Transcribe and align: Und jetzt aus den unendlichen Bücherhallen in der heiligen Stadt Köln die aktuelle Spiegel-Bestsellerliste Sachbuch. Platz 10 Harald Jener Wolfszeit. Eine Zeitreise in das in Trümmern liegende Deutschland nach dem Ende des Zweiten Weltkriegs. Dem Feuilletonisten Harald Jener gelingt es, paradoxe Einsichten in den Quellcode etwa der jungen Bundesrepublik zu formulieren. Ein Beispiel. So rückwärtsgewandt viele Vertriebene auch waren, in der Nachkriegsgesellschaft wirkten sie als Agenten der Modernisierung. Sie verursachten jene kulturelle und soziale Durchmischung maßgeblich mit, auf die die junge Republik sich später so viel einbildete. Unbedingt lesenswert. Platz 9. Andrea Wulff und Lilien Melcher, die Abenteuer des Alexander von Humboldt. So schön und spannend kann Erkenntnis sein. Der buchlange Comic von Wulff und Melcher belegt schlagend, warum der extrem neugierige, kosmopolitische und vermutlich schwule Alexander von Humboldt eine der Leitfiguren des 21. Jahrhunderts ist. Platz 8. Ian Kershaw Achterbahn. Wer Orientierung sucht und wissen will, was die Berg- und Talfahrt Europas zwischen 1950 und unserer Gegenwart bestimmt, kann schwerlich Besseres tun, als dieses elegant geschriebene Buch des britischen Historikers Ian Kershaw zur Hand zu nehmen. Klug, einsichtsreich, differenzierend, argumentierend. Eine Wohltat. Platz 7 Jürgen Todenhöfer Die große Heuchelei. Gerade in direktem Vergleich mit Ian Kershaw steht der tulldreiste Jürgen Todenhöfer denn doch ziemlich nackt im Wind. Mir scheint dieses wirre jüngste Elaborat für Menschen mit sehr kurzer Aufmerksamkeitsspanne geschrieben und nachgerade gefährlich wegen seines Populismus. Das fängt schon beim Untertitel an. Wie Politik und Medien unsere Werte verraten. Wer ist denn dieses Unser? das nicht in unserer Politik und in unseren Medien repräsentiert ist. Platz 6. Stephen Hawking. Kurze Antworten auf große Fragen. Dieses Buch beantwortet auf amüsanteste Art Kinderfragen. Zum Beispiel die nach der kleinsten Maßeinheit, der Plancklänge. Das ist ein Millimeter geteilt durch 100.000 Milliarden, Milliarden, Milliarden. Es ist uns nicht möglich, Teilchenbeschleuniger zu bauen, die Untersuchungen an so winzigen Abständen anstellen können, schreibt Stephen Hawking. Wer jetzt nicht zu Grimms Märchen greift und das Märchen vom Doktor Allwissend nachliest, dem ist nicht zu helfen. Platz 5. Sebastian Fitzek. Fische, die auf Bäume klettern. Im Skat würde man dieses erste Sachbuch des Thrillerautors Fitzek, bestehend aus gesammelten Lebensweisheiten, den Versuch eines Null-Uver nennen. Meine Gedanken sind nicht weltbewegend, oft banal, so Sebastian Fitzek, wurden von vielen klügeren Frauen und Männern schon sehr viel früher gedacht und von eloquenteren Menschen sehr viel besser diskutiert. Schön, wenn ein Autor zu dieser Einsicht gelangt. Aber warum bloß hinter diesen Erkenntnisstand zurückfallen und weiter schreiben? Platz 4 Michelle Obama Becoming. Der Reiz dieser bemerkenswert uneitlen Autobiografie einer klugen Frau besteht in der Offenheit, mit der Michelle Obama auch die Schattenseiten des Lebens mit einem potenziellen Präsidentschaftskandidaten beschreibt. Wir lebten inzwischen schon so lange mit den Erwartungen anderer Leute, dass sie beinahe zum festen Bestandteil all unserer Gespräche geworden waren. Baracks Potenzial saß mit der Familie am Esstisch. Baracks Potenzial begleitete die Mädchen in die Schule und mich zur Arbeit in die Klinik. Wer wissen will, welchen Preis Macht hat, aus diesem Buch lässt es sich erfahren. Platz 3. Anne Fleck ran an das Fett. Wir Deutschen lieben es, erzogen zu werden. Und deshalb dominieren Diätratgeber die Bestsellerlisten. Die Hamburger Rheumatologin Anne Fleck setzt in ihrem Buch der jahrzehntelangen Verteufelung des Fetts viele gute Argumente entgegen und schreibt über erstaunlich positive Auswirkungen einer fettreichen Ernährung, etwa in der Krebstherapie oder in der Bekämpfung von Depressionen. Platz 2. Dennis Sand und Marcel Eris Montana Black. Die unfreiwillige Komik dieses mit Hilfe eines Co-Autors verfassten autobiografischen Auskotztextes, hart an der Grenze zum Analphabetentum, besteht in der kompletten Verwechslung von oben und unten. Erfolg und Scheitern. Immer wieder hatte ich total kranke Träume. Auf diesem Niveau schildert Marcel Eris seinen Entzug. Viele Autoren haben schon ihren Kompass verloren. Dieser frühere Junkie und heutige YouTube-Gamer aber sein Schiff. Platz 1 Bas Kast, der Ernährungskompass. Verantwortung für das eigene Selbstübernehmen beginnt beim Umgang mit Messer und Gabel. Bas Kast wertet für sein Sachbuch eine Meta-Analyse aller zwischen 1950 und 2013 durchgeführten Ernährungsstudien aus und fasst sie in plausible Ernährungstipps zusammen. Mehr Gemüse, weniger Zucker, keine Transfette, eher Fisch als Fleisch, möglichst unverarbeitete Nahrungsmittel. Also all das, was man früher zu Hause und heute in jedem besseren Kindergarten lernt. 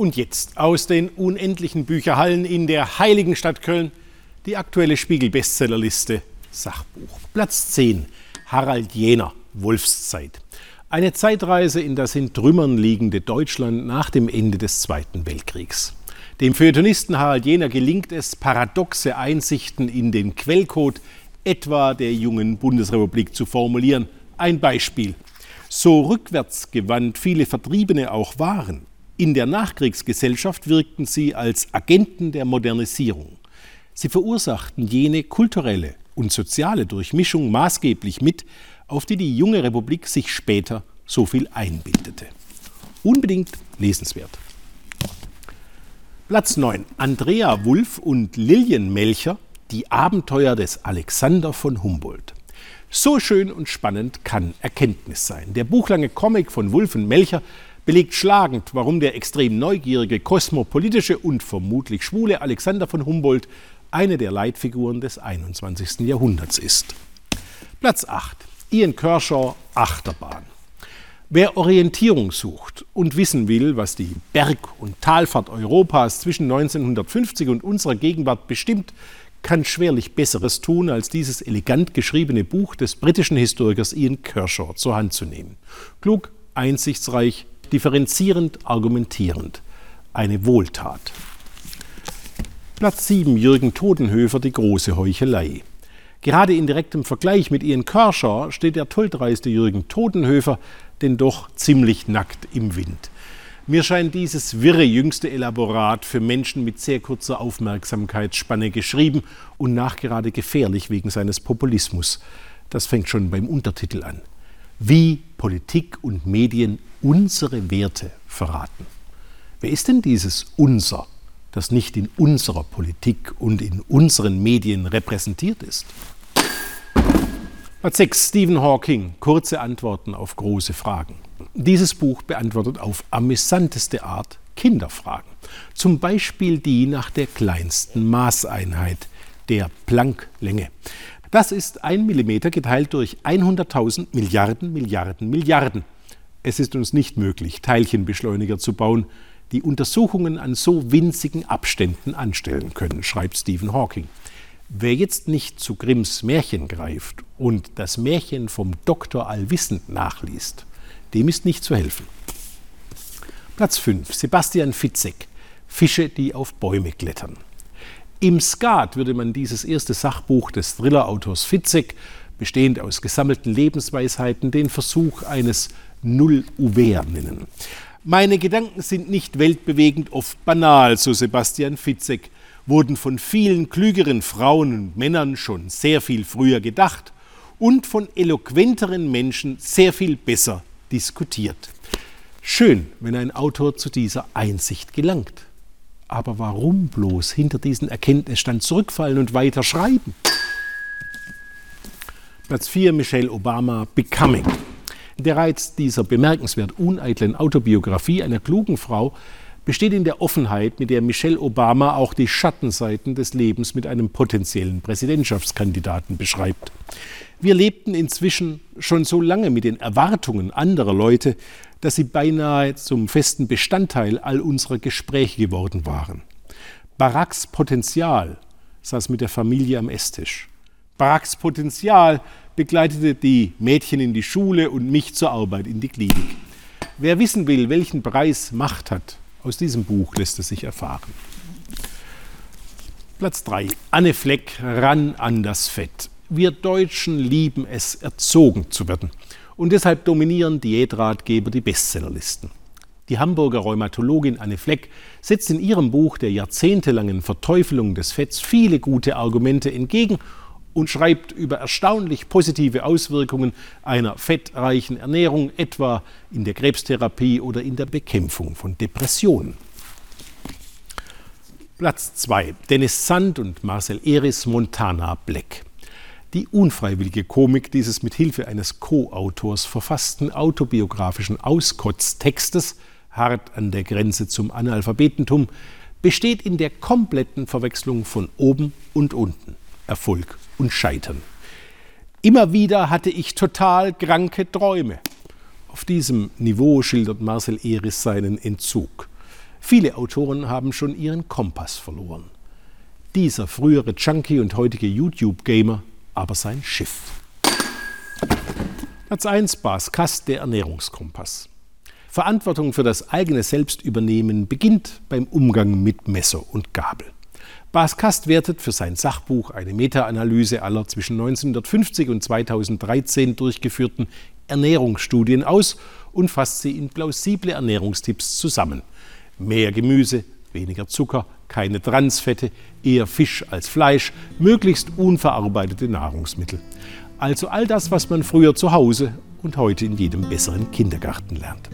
Und 0.00 0.16
jetzt 0.16 0.56
aus 0.56 0.86
den 0.86 1.10
unendlichen 1.10 1.84
Bücherhallen 1.84 2.46
in 2.46 2.66
der 2.66 2.98
heiligen 2.98 3.36
Stadt 3.36 3.60
Köln 3.60 3.92
die 4.46 4.56
aktuelle 4.56 4.96
Spiegel-Bestsellerliste 4.96 6.22
Sachbuch. 6.50 7.18
Platz 7.34 7.72
10 7.72 8.06
Harald 8.46 8.94
Jener 8.94 9.34
Wolfszeit. 9.52 10.40
Eine 10.88 11.12
Zeitreise 11.12 11.82
in 11.82 11.96
das 11.96 12.14
in 12.14 12.32
Trümmern 12.32 12.78
liegende 12.78 13.20
Deutschland 13.20 13.86
nach 13.86 14.08
dem 14.08 14.30
Ende 14.30 14.56
des 14.56 14.80
Zweiten 14.80 15.26
Weltkriegs. 15.26 15.92
Dem 16.40 16.54
Feuilletonisten 16.54 17.18
Harald 17.18 17.44
Jener 17.44 17.68
gelingt 17.68 18.10
es, 18.10 18.34
paradoxe 18.34 19.18
Einsichten 19.18 19.90
in 19.90 20.12
den 20.12 20.34
Quellcode 20.34 21.02
etwa 21.44 21.92
der 21.92 22.14
jungen 22.14 22.56
Bundesrepublik 22.56 23.34
zu 23.34 23.44
formulieren. 23.44 24.08
Ein 24.38 24.60
Beispiel. 24.60 25.14
So 25.68 26.00
rückwärtsgewandt 26.06 27.18
viele 27.18 27.44
Vertriebene 27.44 28.10
auch 28.10 28.38
waren, 28.38 28.86
in 29.20 29.34
der 29.34 29.44
Nachkriegsgesellschaft 29.44 30.66
wirkten 30.66 31.04
sie 31.04 31.34
als 31.34 31.74
Agenten 31.74 32.32
der 32.32 32.46
Modernisierung. 32.46 33.36
Sie 33.92 34.08
verursachten 34.08 34.86
jene 34.86 35.24
kulturelle 35.24 35.94
und 36.14 36.32
soziale 36.32 36.86
Durchmischung 36.86 37.50
maßgeblich 37.50 38.22
mit, 38.22 38.46
auf 38.86 39.04
die 39.04 39.18
die 39.18 39.36
junge 39.36 39.62
Republik 39.62 40.06
sich 40.06 40.32
später 40.32 40.84
so 41.04 41.26
viel 41.26 41.48
einbildete. 41.52 42.28
Unbedingt 43.02 43.50
lesenswert. 43.78 44.30
Platz 46.28 46.56
9. 46.56 46.86
Andrea 46.96 47.62
Wulff 47.66 47.98
und 47.98 48.38
Lilien 48.38 48.90
Melcher, 48.90 49.36
die 49.70 49.90
Abenteuer 49.90 50.56
des 50.56 50.82
Alexander 50.86 51.52
von 51.52 51.82
Humboldt. 51.82 52.32
So 52.88 53.20
schön 53.20 53.52
und 53.52 53.68
spannend 53.68 54.24
kann 54.24 54.54
Erkenntnis 54.62 55.26
sein. 55.26 55.52
Der 55.52 55.64
buchlange 55.64 56.08
Comic 56.08 56.50
von 56.50 56.72
Wulff 56.72 56.94
und 56.94 57.06
Melcher 57.06 57.42
belegt 57.84 58.14
schlagend, 58.14 58.74
warum 58.74 59.00
der 59.00 59.14
extrem 59.14 59.58
neugierige, 59.58 60.20
kosmopolitische 60.20 61.18
und 61.18 61.42
vermutlich 61.42 62.04
schwule 62.04 62.40
Alexander 62.40 62.86
von 62.86 63.06
Humboldt 63.06 63.48
eine 63.90 64.18
der 64.18 64.30
Leitfiguren 64.30 65.00
des 65.00 65.18
21. 65.18 66.00
Jahrhunderts 66.00 66.58
ist. 66.58 66.94
Platz 67.80 68.04
8. 68.04 68.36
Ian 68.70 68.94
Kershaw 68.94 69.54
Achterbahn. 69.74 70.44
Wer 71.28 71.56
Orientierung 71.56 72.32
sucht 72.32 72.84
und 72.92 73.16
wissen 73.16 73.46
will, 73.46 73.76
was 73.76 73.94
die 73.94 74.16
Berg- 74.32 74.80
und 74.80 75.00
Talfahrt 75.00 75.48
Europas 75.48 76.20
zwischen 76.20 76.44
1950 76.44 77.48
und 77.48 77.62
unserer 77.62 77.94
Gegenwart 77.94 78.48
bestimmt, 78.48 78.92
kann 79.42 79.64
schwerlich 79.64 80.14
Besseres 80.14 80.60
tun, 80.60 80.90
als 80.90 81.08
dieses 81.08 81.40
elegant 81.40 81.94
geschriebene 81.94 82.44
Buch 82.44 82.74
des 82.74 82.96
britischen 82.96 83.36
Historikers 83.36 83.92
Ian 83.92 84.22
Kershaw 84.22 84.74
zur 84.74 84.96
Hand 84.96 85.12
zu 85.12 85.24
nehmen. 85.24 85.56
Klug, 86.00 86.30
einsichtsreich, 86.54 87.46
differenzierend, 87.72 88.58
argumentierend. 88.64 89.62
Eine 90.12 90.44
Wohltat. 90.44 91.00
Platz 92.76 93.06
7 93.06 93.36
Jürgen 93.36 93.74
Todenhöfer 93.74 94.40
Die 94.40 94.52
große 94.52 94.96
Heuchelei. 94.96 95.62
Gerade 96.22 96.54
in 96.54 96.66
direktem 96.66 97.04
Vergleich 97.04 97.50
mit 97.50 97.62
Ian 97.62 97.84
Kershaw 97.84 98.50
steht 98.50 98.76
der 98.76 98.88
tulldreiste 98.88 99.48
Jürgen 99.48 99.88
Todenhöfer 99.88 100.58
denn 101.02 101.16
doch 101.16 101.50
ziemlich 101.54 102.08
nackt 102.08 102.48
im 102.52 102.76
Wind. 102.76 103.10
Mir 103.66 103.82
scheint 103.82 104.14
dieses 104.14 104.62
wirre 104.62 104.82
jüngste 104.82 105.30
Elaborat 105.30 106.04
für 106.04 106.20
Menschen 106.20 106.64
mit 106.64 106.80
sehr 106.80 107.00
kurzer 107.00 107.40
Aufmerksamkeitsspanne 107.40 108.70
geschrieben 108.70 109.22
und 109.58 109.74
nachgerade 109.74 110.32
gefährlich 110.32 110.90
wegen 110.90 111.10
seines 111.10 111.40
Populismus. 111.40 112.20
Das 112.68 112.86
fängt 112.86 113.08
schon 113.08 113.30
beim 113.30 113.46
Untertitel 113.46 114.02
an. 114.02 114.22
Wie 114.82 115.22
Politik 115.36 115.98
und 116.00 116.24
Medien 116.24 116.78
unsere 117.02 117.70
Werte 117.70 118.10
verraten. 118.26 118.86
Wer 119.60 119.70
ist 119.70 119.88
denn 119.88 120.00
dieses 120.00 120.46
Unser? 120.56 121.06
das 121.52 121.70
nicht 121.70 121.98
in 121.98 122.08
unserer 122.16 122.64
Politik 122.64 123.34
und 123.38 123.60
in 123.60 123.80
unseren 123.80 124.42
Medien 124.42 124.86
repräsentiert 124.86 125.62
ist. 125.62 125.84
Platz 127.82 127.96
6. 127.98 128.28
Stephen 128.28 128.60
Hawking. 128.60 129.14
Kurze 129.20 129.60
Antworten 129.60 130.14
auf 130.14 130.36
große 130.36 130.72
Fragen. 130.72 131.16
Dieses 131.54 131.94
Buch 131.94 132.22
beantwortet 132.22 132.78
auf 132.78 133.04
amüsanteste 133.10 134.02
Art 134.02 134.38
Kinderfragen. 134.56 135.30
Zum 135.74 135.98
Beispiel 135.98 136.58
die 136.58 136.86
nach 136.86 137.10
der 137.10 137.26
kleinsten 137.26 138.08
Maßeinheit, 138.08 139.08
der 139.48 139.70
Plancklänge. 139.84 140.68
Das 141.30 141.52
ist 141.52 141.84
ein 141.84 142.06
Millimeter 142.06 142.50
geteilt 142.50 142.92
durch 142.92 143.18
100.000 143.22 144.08
Milliarden, 144.12 144.72
Milliarden, 144.72 145.30
Milliarden. 145.30 145.84
Es 146.42 146.58
ist 146.58 146.74
uns 146.74 146.92
nicht 146.92 147.16
möglich, 147.16 147.62
Teilchenbeschleuniger 147.62 148.58
zu 148.58 148.72
bauen, 148.72 149.06
die 149.52 149.62
Untersuchungen 149.62 150.38
an 150.38 150.56
so 150.56 150.90
winzigen 150.90 151.44
Abständen 151.44 152.14
anstellen 152.16 152.74
können, 152.74 153.04
schreibt 153.04 153.36
Stephen 153.36 153.72
Hawking. 153.72 154.08
Wer 154.68 154.94
jetzt 154.94 155.28
nicht 155.28 155.60
zu 155.60 155.76
Grimms 155.76 156.24
Märchen 156.24 156.66
greift 156.66 157.22
und 157.38 157.72
das 157.76 157.96
Märchen 157.96 158.48
vom 158.48 158.72
Doktor 158.84 159.28
Allwissend 159.28 159.88
nachliest, 159.88 160.66
dem 161.14 161.28
ist 161.28 161.44
nicht 161.44 161.62
zu 161.62 161.76
helfen. 161.76 162.06
Platz 163.56 163.78
5. 163.78 164.12
Sebastian 164.12 164.72
Fitzek. 164.72 165.28
Fische, 165.68 166.08
die 166.08 166.34
auf 166.34 166.54
Bäume 166.54 166.90
klettern. 166.90 167.36
Im 168.22 168.38
Skat 168.38 168.98
würde 168.98 169.14
man 169.14 169.32
dieses 169.32 169.64
erste 169.64 169.94
Sachbuch 169.94 170.50
des 170.50 170.76
Thrillerautors 170.76 171.42
Fitzek, 171.44 171.94
bestehend 172.36 172.78
aus 172.78 173.00
gesammelten 173.00 173.54
Lebensweisheiten, 173.54 174.50
den 174.50 174.68
Versuch 174.68 175.22
eines 175.22 175.70
Null-Uver 176.02 177.02
nennen. 177.04 177.46
Meine 178.04 178.36
Gedanken 178.36 178.82
sind 178.82 179.08
nicht 179.08 179.38
weltbewegend, 179.38 180.12
oft 180.12 180.44
banal, 180.44 180.98
so 180.98 181.14
Sebastian 181.14 181.78
Fitzek, 181.78 182.28
wurden 182.66 182.98
von 182.98 183.18
vielen 183.18 183.70
klügeren 183.70 184.20
Frauen 184.20 184.74
und 184.74 184.96
Männern 184.98 185.38
schon 185.38 185.70
sehr 185.70 186.02
viel 186.02 186.26
früher 186.26 186.60
gedacht 186.60 187.14
und 187.58 187.86
von 187.86 188.06
eloquenteren 188.16 189.10
Menschen 189.10 189.56
sehr 189.58 189.94
viel 189.94 190.16
besser 190.16 190.62
diskutiert. 190.92 191.70
Schön, 192.42 192.88
wenn 193.00 193.16
ein 193.16 193.30
Autor 193.30 193.78
zu 193.78 193.88
dieser 193.88 194.26
Einsicht 194.34 194.92
gelangt. 194.92 195.46
Aber 196.12 196.40
warum 196.40 196.88
bloß 196.88 197.30
hinter 197.30 197.60
diesen 197.60 197.88
Erkenntnisstand 197.88 198.64
zurückfallen 198.64 199.16
und 199.16 199.32
weiter 199.32 199.62
schreiben? 199.62 200.12
Platz 202.48 202.66
4 202.66 202.92
Michelle 202.92 203.30
Obama 203.30 203.86
Becoming. 203.94 204.44
Der 205.18 205.36
Reiz 205.36 205.76
dieser 205.76 206.02
bemerkenswert 206.02 206.80
uneitlen 206.80 207.36
Autobiografie 207.36 208.24
einer 208.24 208.40
klugen 208.40 208.76
Frau 208.76 209.14
besteht 209.64 209.92
in 209.92 210.02
der 210.02 210.20
Offenheit, 210.20 210.80
mit 210.80 210.90
der 210.90 211.00
Michelle 211.00 211.38
Obama 211.38 211.94
auch 211.94 212.12
die 212.12 212.26
Schattenseiten 212.26 213.14
des 213.14 213.32
Lebens 213.32 213.76
mit 213.76 213.86
einem 213.86 214.10
potenziellen 214.10 214.80
Präsidentschaftskandidaten 214.80 216.16
beschreibt. 216.16 216.72
Wir 217.42 217.54
lebten 217.54 217.94
inzwischen 217.94 218.60
schon 218.78 219.04
so 219.04 219.22
lange 219.22 219.48
mit 219.48 219.64
den 219.64 219.80
Erwartungen 219.80 220.50
anderer 220.50 220.92
Leute, 220.92 221.36
dass 221.80 221.94
sie 221.94 222.04
beinahe 222.04 222.74
zum 222.74 223.08
festen 223.08 223.48
Bestandteil 223.48 224.18
all 224.18 224.40
unserer 224.40 224.78
Gespräche 224.78 225.46
geworden 225.46 225.86
waren. 225.86 226.22
Baracks 226.98 227.46
Potenzial 227.46 228.36
saß 228.82 229.08
mit 229.08 229.22
der 229.22 229.30
Familie 229.30 229.78
am 229.78 229.88
Esstisch. 229.88 230.48
Baracks 230.98 231.34
Potenzial 231.34 232.20
begleitete 232.56 233.14
die 233.14 233.54
Mädchen 233.58 234.00
in 234.00 234.12
die 234.12 234.22
Schule 234.22 234.70
und 234.70 234.90
mich 234.90 235.14
zur 235.14 235.30
Arbeit 235.30 235.66
in 235.66 235.80
die 235.80 235.88
Klinik. 235.88 236.36
Wer 236.98 237.18
wissen 237.18 237.46
will, 237.46 237.70
welchen 237.70 238.02
Preis 238.02 238.52
Macht 238.52 238.90
hat, 238.90 239.16
aus 239.42 239.56
diesem 239.56 239.84
Buch 239.84 240.14
lässt 240.16 240.38
es 240.38 240.48
sich 240.48 240.64
erfahren. 240.64 241.10
Platz 243.18 243.44
3. 243.44 243.68
Anne 243.90 244.12
Fleck 244.12 244.58
ran 244.62 245.14
an 245.16 245.42
das 245.42 245.68
Fett. 245.68 246.10
Wir 246.32 246.52
Deutschen 246.52 247.18
lieben 247.18 247.66
es, 247.66 247.96
erzogen 247.96 248.70
zu 248.70 248.86
werden. 248.86 249.10
Und 249.56 249.72
deshalb 249.72 250.04
dominieren 250.04 250.60
Diätratgeber 250.60 251.50
die 251.50 251.60
Bestsellerlisten. 251.60 252.52
Die 253.08 253.18
Hamburger 253.18 253.58
Rheumatologin 253.58 254.38
Anne 254.38 254.56
Fleck 254.56 254.90
setzt 255.20 255.50
in 255.50 255.58
ihrem 255.58 255.90
Buch 255.90 256.18
der 256.18 256.30
jahrzehntelangen 256.30 257.20
Verteufelung 257.20 257.96
des 257.96 258.12
Fetts 258.12 258.38
viele 258.38 258.78
gute 258.78 259.16
Argumente 259.16 259.72
entgegen 259.72 260.18
und 260.72 260.88
schreibt 260.88 261.32
über 261.32 261.56
erstaunlich 261.56 262.28
positive 262.28 262.84
Auswirkungen 262.84 263.52
einer 263.82 264.16
fettreichen 264.16 264.98
Ernährung, 264.98 265.50
etwa 265.56 266.04
in 266.30 266.44
der 266.44 266.54
Krebstherapie 266.54 267.40
oder 267.40 267.60
in 267.60 267.74
der 267.74 267.86
Bekämpfung 267.86 268.54
von 268.54 268.78
Depressionen. 268.78 269.56
Platz 271.76 272.14
2. 272.14 272.54
Dennis 272.68 273.08
Sand 273.08 273.40
und 273.40 273.64
Marcel 273.64 274.00
Eris 274.04 274.46
Montana 274.46 275.16
Black. 275.26 275.64
Die 276.32 276.46
unfreiwillige 276.46 277.24
Komik 277.24 277.72
dieses 277.72 278.04
mit 278.04 278.14
Hilfe 278.14 278.46
eines 278.46 278.78
Co-Autors 278.78 279.64
verfassten 279.64 280.30
autobiografischen 280.30 281.40
Auskotztextes, 281.40 282.76
hart 283.10 283.56
an 283.56 283.72
der 283.72 283.82
Grenze 283.82 284.28
zum 284.28 284.52
Analphabetentum, 284.52 285.48
besteht 286.02 286.42
in 286.42 286.56
der 286.56 286.70
kompletten 286.70 287.48
Verwechslung 287.48 288.04
von 288.04 288.28
oben 288.36 288.72
und 288.94 289.12
unten. 289.12 289.56
Erfolg 289.88 290.38
und 290.56 290.72
Scheitern. 290.72 291.20
Immer 292.22 292.52
wieder 292.52 292.90
hatte 292.90 293.10
ich 293.10 293.34
total 293.34 293.92
kranke 293.92 294.48
Träume. 294.48 295.00
Auf 295.66 295.84
diesem 295.84 296.30
Niveau 296.38 296.80
schildert 296.82 297.20
Marcel 297.20 297.58
Eris 297.64 298.04
seinen 298.04 298.38
Entzug. 298.38 299.08
Viele 299.58 299.96
Autoren 299.96 300.48
haben 300.48 300.72
schon 300.72 300.96
ihren 300.96 301.28
Kompass 301.28 301.76
verloren. 301.76 302.30
Dieser 303.16 303.48
frühere 303.48 303.94
Junkie 303.96 304.38
und 304.38 304.56
heutige 304.56 304.86
YouTube-Gamer 304.86 305.82
aber 306.14 306.34
sein 306.34 306.62
Schiff. 306.62 307.20
Platz 309.06 309.26
1 309.26 309.56
Bas 309.56 309.90
Kast, 309.90 310.28
der 310.28 310.40
Ernährungskompass. 310.40 311.48
Verantwortung 312.08 312.72
für 312.72 312.82
das 312.82 313.10
eigene 313.10 313.42
Selbstübernehmen 313.42 314.48
beginnt 314.48 315.00
beim 315.08 315.24
Umgang 315.24 315.82
mit 315.82 316.08
Messer 316.08 316.42
und 316.52 316.74
Gabel. 316.74 317.06
Bas 317.72 317.96
Kast 317.96 318.26
wertet 318.26 318.60
für 318.60 318.72
sein 318.72 318.96
Sachbuch 318.96 319.50
eine 319.50 319.72
Meta-Analyse 319.72 320.62
aller 320.62 320.88
zwischen 320.88 321.14
1950 321.14 322.08
und 322.08 322.22
2013 322.22 323.36
durchgeführten 323.36 324.08
Ernährungsstudien 324.48 325.44
aus 325.44 325.76
und 326.12 326.28
fasst 326.28 326.62
sie 326.62 326.76
in 326.76 326.88
plausible 326.88 327.52
Ernährungstipps 327.52 328.38
zusammen. 328.38 328.82
Mehr 329.38 329.70
Gemüse, 329.70 330.24
weniger 330.52 330.88
Zucker, 330.88 331.26
keine 331.50 331.82
Transfette, 331.82 332.50
eher 332.82 333.06
Fisch 333.06 333.44
als 333.50 333.68
Fleisch, 333.68 334.12
möglichst 334.38 334.92
unverarbeitete 334.96 335.88
Nahrungsmittel. 335.88 336.60
Also 337.18 337.48
all 337.48 337.66
das, 337.66 337.90
was 337.90 338.08
man 338.08 338.22
früher 338.22 338.54
zu 338.54 338.72
Hause 338.72 339.12
und 339.42 339.58
heute 339.58 339.84
in 339.84 339.98
jedem 339.98 340.22
besseren 340.22 340.70
Kindergarten 340.70 341.36
lernt. 341.36 341.68